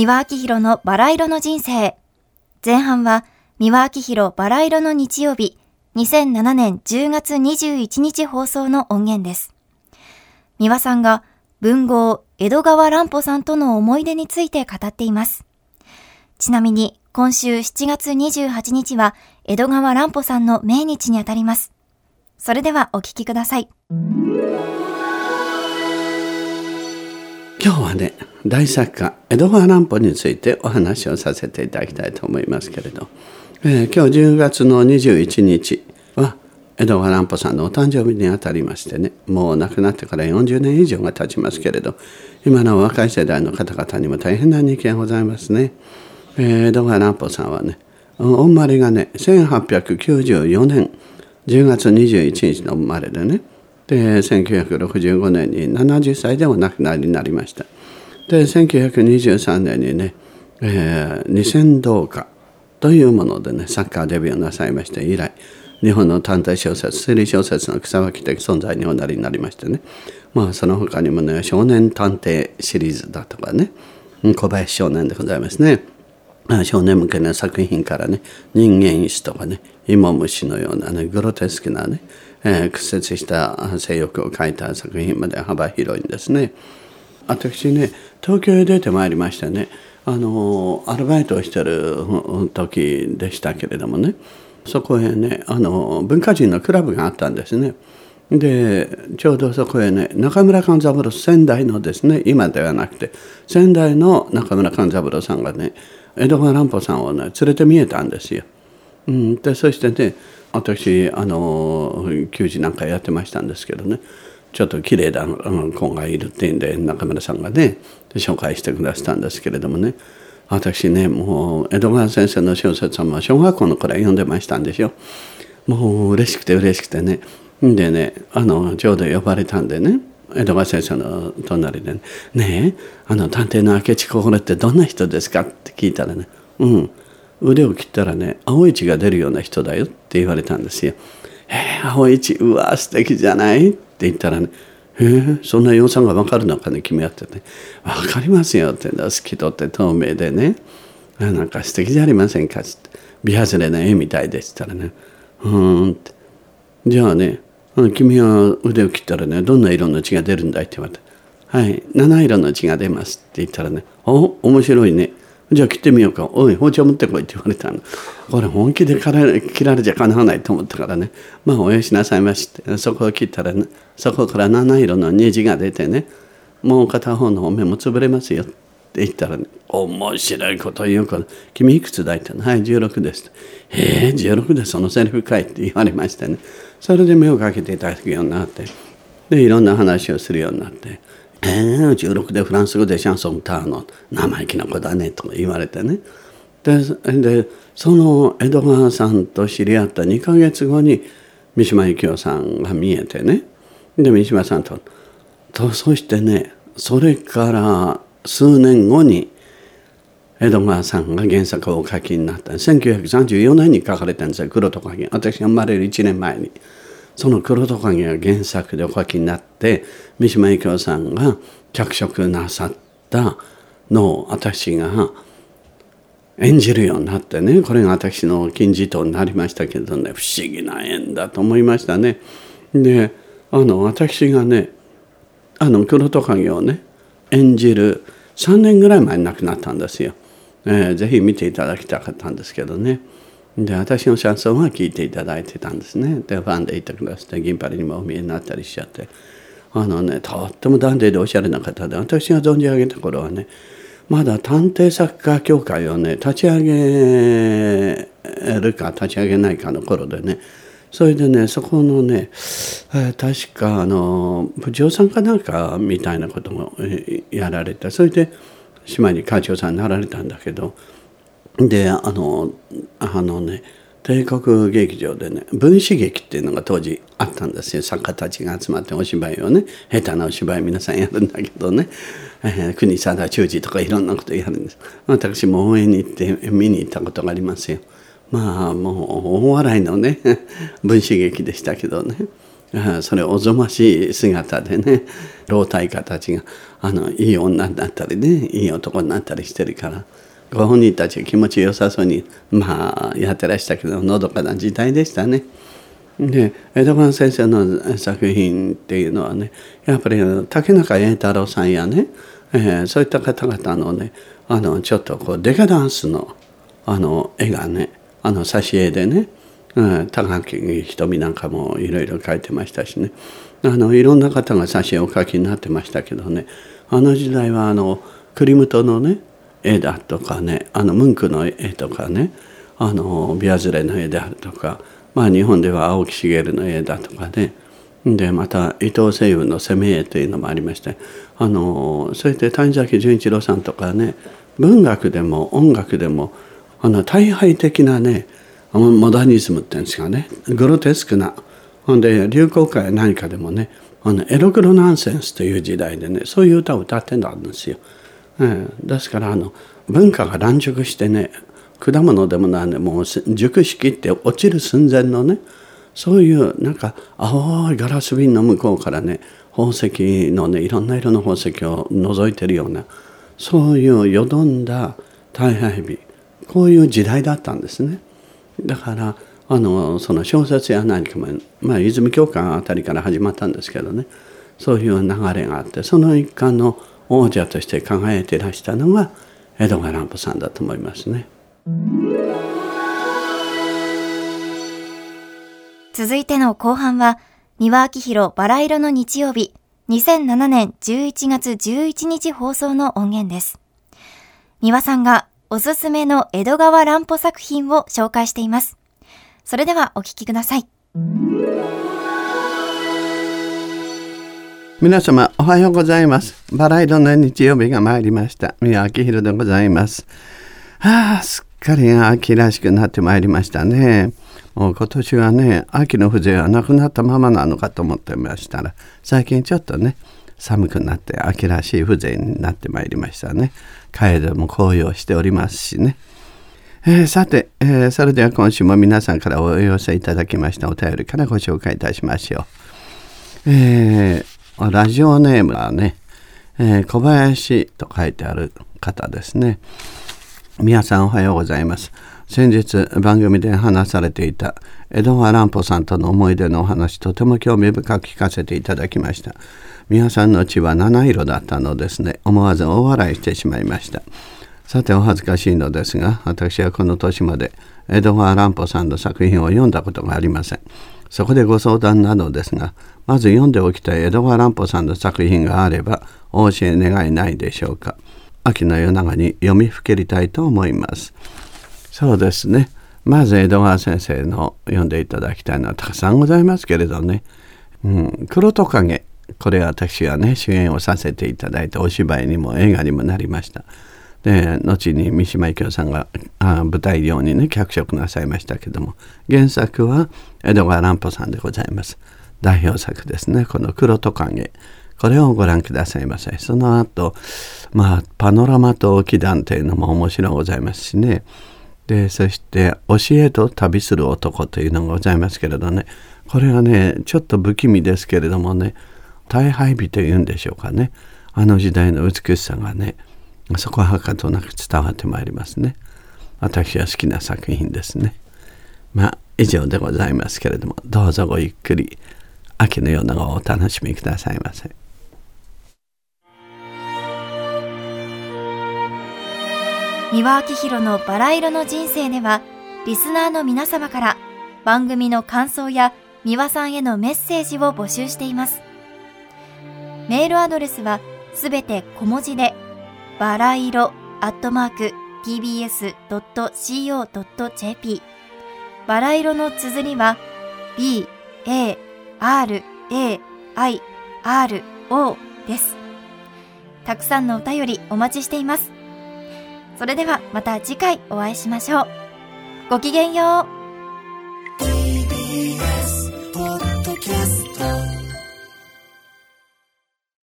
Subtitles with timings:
[0.00, 1.94] 三輪明宏のバラ色の人生。
[2.64, 3.26] 前半は、
[3.58, 5.58] 三輪明宏バラ色の日曜日、
[5.94, 9.52] 2007年10月21日放送の音源です。
[10.58, 11.22] 三輪さんが
[11.60, 15.44] 文豪江戸川乱歩さんとの思い出について語っています。
[16.38, 19.14] ちなみに今週7月28日は
[19.44, 21.72] 江戸川乱歩さんの命日にあたります。
[22.38, 23.68] それではお聞きください。
[27.62, 33.08] 今日はね大作家江戸川乱歩についてお話をさせていただきたいと思いますけれど、
[33.64, 35.84] えー、今日10月の21日
[36.16, 36.36] は
[36.78, 41.96] 江戸川乱歩さんのお誕生日にあたりましてねもう亡くなってから40年以上が経ちますけれど
[42.46, 45.72] 今の若い世代の方々にも大変な人気がございますね。
[46.38, 47.78] えー、江戸川乱歩さんはね
[48.18, 50.90] お生まれがね1894年
[51.46, 53.42] 10月21日の生まれでね
[53.86, 57.66] で1965年に70歳でお亡くなりになりました
[58.30, 60.14] で1923年にね、
[60.60, 62.28] えー、二千堂歌
[62.78, 65.32] というものでねサッカーデビューなさいまして以来
[65.80, 69.80] 日本の探偵小説推理小説の草分け的存在におなりになりましてね
[70.32, 73.72] まあその他にもね少年探偵シリーズだとかね
[74.22, 75.82] 小林少年でございますね
[76.62, 78.20] 少年向けの作品からね
[78.54, 82.00] 人間石とかね芋虫のようなねグロテスクなね、
[82.44, 86.52] えー、屈折した性欲を書いた作品まで幅広いんですね。
[87.30, 89.68] 私ね東京へ出てまいりましてね
[90.04, 94.14] あのアルバイトをしてる時でしたけれどもね
[94.66, 97.74] そこへねあの文化人のクラブがあったんですね。
[98.30, 103.10] でちょうどそこへね中村勘三郎仙台のですね今ではなくて
[103.48, 105.74] 仙台の中村勘三郎さんがね
[106.16, 108.44] 江戸川乱歩さんをね連れて見えたんですよ。
[109.08, 110.14] うん、でそしてね
[110.52, 114.00] 私あの給仕なんかやってましたんですけどね
[114.52, 115.26] ちょっと綺麗な
[115.72, 117.78] 子がいるっていうんで中村さんがね
[118.14, 119.94] 紹介してくださったんですけれどもね
[120.48, 124.92] 私ねもう江戸川先生の小説はも小学校の頃読んでましたんですよ。
[125.66, 127.20] もう嬉しくて嬉しくてね
[127.62, 130.00] でねあのちょうど呼ばれたんでね
[130.34, 132.00] 江戸川先生の隣でね
[132.34, 136.26] 「ねえあの探偵の明智小五郎ってどんな人ですか?」って聞いたらね
[136.58, 136.90] 「うん
[137.40, 140.94] 腕を切ったらね青い血が出るような人だよ」って言われたんですよ。
[141.48, 144.48] えー、青い血うわ素敵じゃないって言ったらね
[144.98, 147.42] えー、そんな養蚕が分かるのかね君はってね
[147.84, 150.56] 「分かりますよ」って透き通って透明でね
[151.18, 152.70] 「なんか素敵じゃありませんか」って
[153.24, 154.92] 「美外れな絵みたいです」って言ったらね
[155.42, 156.12] 「うん」って
[156.86, 157.40] 「じゃあね
[157.94, 161.00] 君は腕を切ったらねどんな色の血が出るんだい?」って言われて
[161.48, 165.12] 「はい七色の血が出ます」って言ったらね「お面白いね。
[165.52, 166.26] じゃあ切ってみようか。
[166.26, 167.80] おい包丁持ってこい」って言われたの。
[168.30, 171.10] これ本気で切られちゃかなわないと思ったからね。
[171.44, 172.76] まあおよしなさいまして。
[172.78, 173.66] そこを切ったらね
[173.96, 176.06] そこから七色の虹が出てね。
[176.62, 178.44] もう片方の目も潰れますよ。
[178.44, 181.24] って言ったらね面白いこと言うから
[181.54, 183.30] 「君いくつだい?」って「はい16です」
[183.70, 186.38] へえ16でそのセリフかい」って言われましてね。
[186.80, 188.64] それで目をかけていただくようになって。
[189.30, 190.98] でいろんな話をするようになって
[191.42, 196.00] 「えー、16でフランス語でシャンソン歌うの生意気な子だね」とか言われてね。
[196.62, 201.02] でその江戸川さんと知り合った2か月後に
[201.56, 203.44] 三島由紀夫さんが見えてね。
[203.96, 204.78] で三島さんと
[205.52, 209.30] とそしてねそれから数年後に
[210.38, 212.52] 江戸川さんが原作をお書きになった。
[212.52, 216.50] 1934年に書かれたんですよ「黒トカゲ」私が生まれる1年前に。
[217.16, 219.84] その「黒トカゲ」が原作でお書きになって
[220.18, 221.36] 三島由紀夫さんが
[221.72, 222.72] 脚色なさっ
[223.08, 223.36] た
[223.90, 225.10] のを私が
[226.38, 232.18] 演じるようになってねこれが私の金字塔になりましたけどね不思議な縁だと思いましたね。
[232.72, 233.12] で
[233.50, 234.70] あの私がね
[235.58, 236.82] あの黒トカゲをね
[237.30, 238.04] 演じる
[238.36, 240.14] 3年ぐらい前に亡くなったんですよ。
[240.64, 243.00] えー、ぜひ見ていただきたかったんですけどね
[243.58, 246.22] で私のシャンソンは聴いていただいてたんですね。
[246.26, 249.08] でファンでいてくださって銀パリにもお見えになったりしちゃって。
[249.72, 253.46] あのねとってもダンディでおしゃれな方で私が存じ上げた頃はね
[254.08, 258.08] まだ探偵作家協会をね立ち上げ
[258.60, 260.38] るか立ち上げないかの頃でね
[260.90, 262.30] それでねそこのね、
[262.92, 266.72] え、確かあの部長さんかなんかみたいなことも
[267.30, 268.32] やられてそれで
[268.84, 270.74] 島に会長さんになられたんだけど
[271.68, 272.52] であの
[272.98, 273.62] あのね
[274.02, 277.82] 帝国劇場でね分子劇っていうのが当時あったんですよ。
[277.82, 281.88] 作家たちが集まってお芝居をね下手なお芝居皆さんやるんだけどね、
[282.42, 284.78] えー、国貞忠治とかいろんなことやるんです。
[285.06, 287.78] 私も応援に行って見に行ったことがありますよ。
[288.30, 290.18] まあもう大笑いのね
[290.82, 292.16] 分子劇でしたけどね。
[293.02, 295.02] それおぞましい姿でね
[295.48, 296.44] 老体家たちが
[296.80, 300.04] あのいい女になったりねいい男になったりしてるから。
[300.52, 305.44] ご本人たち気持ちよさそうにまあやってらしたけどのどかな時代でしたね。
[306.18, 309.52] で江戸川先生の作品っていうのはね
[309.86, 310.18] やっぱり
[310.50, 312.08] 竹中栄太郎さんやね、
[312.52, 314.12] えー、そういった方々のね
[314.46, 316.36] あのちょっとこうデカダンスの
[316.84, 317.90] あの絵がね
[318.22, 319.28] あの挿絵でね、
[319.76, 323.12] うん、高木瞳なんかもいろいろ描いてましたしね
[323.62, 326.46] あのいろんな方が挿絵を描きになってましたけどね
[326.90, 328.02] あの時代はあの
[328.34, 329.20] クリムトのね
[329.62, 332.32] 絵だとかねあのムンクの絵とかね
[332.78, 334.80] あのビアズレの絵であるとか、
[335.14, 337.52] まあ、日本では青木茂の絵だとかね
[338.04, 340.96] でまた伊藤西雲の攻め絵というのもありまして
[341.36, 344.14] あのそして谷崎潤一郎さんとかね
[344.58, 346.32] 文学でも音楽でも
[346.80, 348.26] あの大敗的なね
[348.72, 351.34] モダニズムっていうんですかねグロテスクな
[351.84, 353.68] ほんで流行歌や何かでもね
[354.02, 357.76] あのエログロナンセンスという時代でねそういう歌を歌ってたんですよ。
[358.40, 359.52] えー、ですからあの
[359.88, 361.30] 文化が乱熟してね
[361.78, 365.38] 果物でもなんでもう熟しきって落ちる寸前のね
[365.94, 369.20] そういうなんか青いガラス瓶の向こうからね
[369.50, 372.84] 宝石のねいろんな色の宝石を覗いてるような
[373.36, 374.94] そういうよどんだ
[375.32, 375.98] 大敗日
[376.48, 378.00] こういう時代だったんですね。
[378.60, 379.16] だから
[379.48, 381.26] あのその小説や何かも、
[381.60, 384.06] まあ、泉教官あたりから始まったんですけどね
[384.58, 386.78] そういう流れがあってその一環の
[387.10, 389.10] 王者として輝いていらしたのが
[389.58, 391.26] 江戸川乱歩さんだと思いますね。
[395.92, 397.18] 続いての後半は
[397.58, 399.52] 三輪明宏バラ色の日曜日
[399.90, 403.60] 2007年11月11日放送の音源です。
[404.62, 408.78] 三輪さんがおすすめの江戸川乱歩作品を紹介しています。
[409.44, 411.29] それではお聞きください。
[414.82, 416.42] 皆様おはようございます。
[416.56, 418.54] バラ色の日曜日が参りました。
[418.62, 420.06] 宮明宏でございます。
[420.78, 424.14] はあ、すっかり秋らしくなってまいりましたね。
[424.54, 429.96] もう今年はね、秋の風情はなくなったままなのかと思ってましたら、最近ちょっとね、
[430.38, 433.52] 寒くなって秋らしい風情になってまいりましたね。
[433.92, 435.98] 楓も紅葉しておりますしね。
[436.86, 442.44] えー、さて、えー、それでは今週も皆さんからお寄せいただきましたお便りからご紹介いたしましょう。
[443.46, 444.29] えー、
[444.68, 445.96] ラジオネームはね、
[446.58, 449.58] え小林と書いてある方ですね。
[450.58, 451.92] 皆さんおはようございます。
[452.28, 454.54] 先日番組で話されていた
[454.90, 459.34] 江戸川乱歩さんとの思い出のお話とても興味深く聞かせていただきました。
[459.88, 462.20] 皆さんの血は七色だったのですね。
[462.24, 464.02] 思わず大笑いしてしまいました。
[464.70, 467.50] さてお恥ずかしいのですが私はこの年まで
[467.88, 470.60] 江戸川乱歩さんの作品を読んだことがありません
[471.10, 472.72] そこでご相談なのですが
[473.06, 476.02] まず読んでおきたい江戸川乱歩さんの作品があれば
[476.32, 477.96] お教え願いないでしょうか。
[478.44, 481.12] 秋の夜長に読みふけりたいと思います。
[481.90, 482.70] そうですね。
[483.04, 487.22] まず江戸川先生の読んでいただきたいのはたくさんございますけれどね
[487.82, 489.04] 「うん、黒トカゲ」
[489.38, 493.64] これ私はね主演をさせていただいてお芝居にも映画にもなりました。
[494.22, 496.06] で後に三島由紀夫さんが
[496.38, 498.94] あ舞台上にね脚色なさいましたけども。
[499.30, 500.10] 原作は
[500.42, 501.98] 江戸川乱歩さんでございます。
[502.40, 503.44] 代表作ですね。
[503.44, 504.52] この「黒トカゲ」
[505.00, 506.36] これをご覧くださいませ。
[506.38, 507.14] その後
[507.72, 511.22] まあパノラマと沖団というのも面白いございますしね。
[511.86, 515.86] でそして「教えと旅する男」というのがございますけれどね。
[516.28, 518.74] これはねちょっと不気味ですけれどもね
[519.28, 520.92] 大敗日というんでしょうかね。
[521.32, 522.96] あの時代の美しさがね
[523.56, 525.76] そこははかとなく伝わってまいりますね。
[526.40, 528.14] 私は好きな作品ですね。
[528.94, 531.98] まあ以上でございますけれどもどうぞごゆっくり
[532.58, 534.70] 秋の夜長をお楽しみくださいませ。
[540.12, 542.42] 三輪明宏のバラ色の人生では
[542.84, 544.18] リスナーの皆様から
[544.66, 545.94] 番組の感想や
[546.24, 548.60] 三輪さんへのメッセージを募集しています。
[550.10, 551.00] メールアドレスは
[551.32, 552.54] すべて小文字で
[553.18, 554.92] バラ色アットマーク
[555.24, 555.80] tbs.co.jp
[558.90, 560.16] バラ色の綴りは
[560.76, 561.06] b,
[561.46, 561.78] a,
[562.18, 563.20] r, a,
[563.54, 563.82] i,
[564.24, 565.16] r, o
[565.46, 565.76] です。
[566.84, 568.72] たくさんのお便りお待ちしています。
[569.78, 571.86] それではまた次回お会いしましょう。
[572.68, 573.59] ごきげんよう。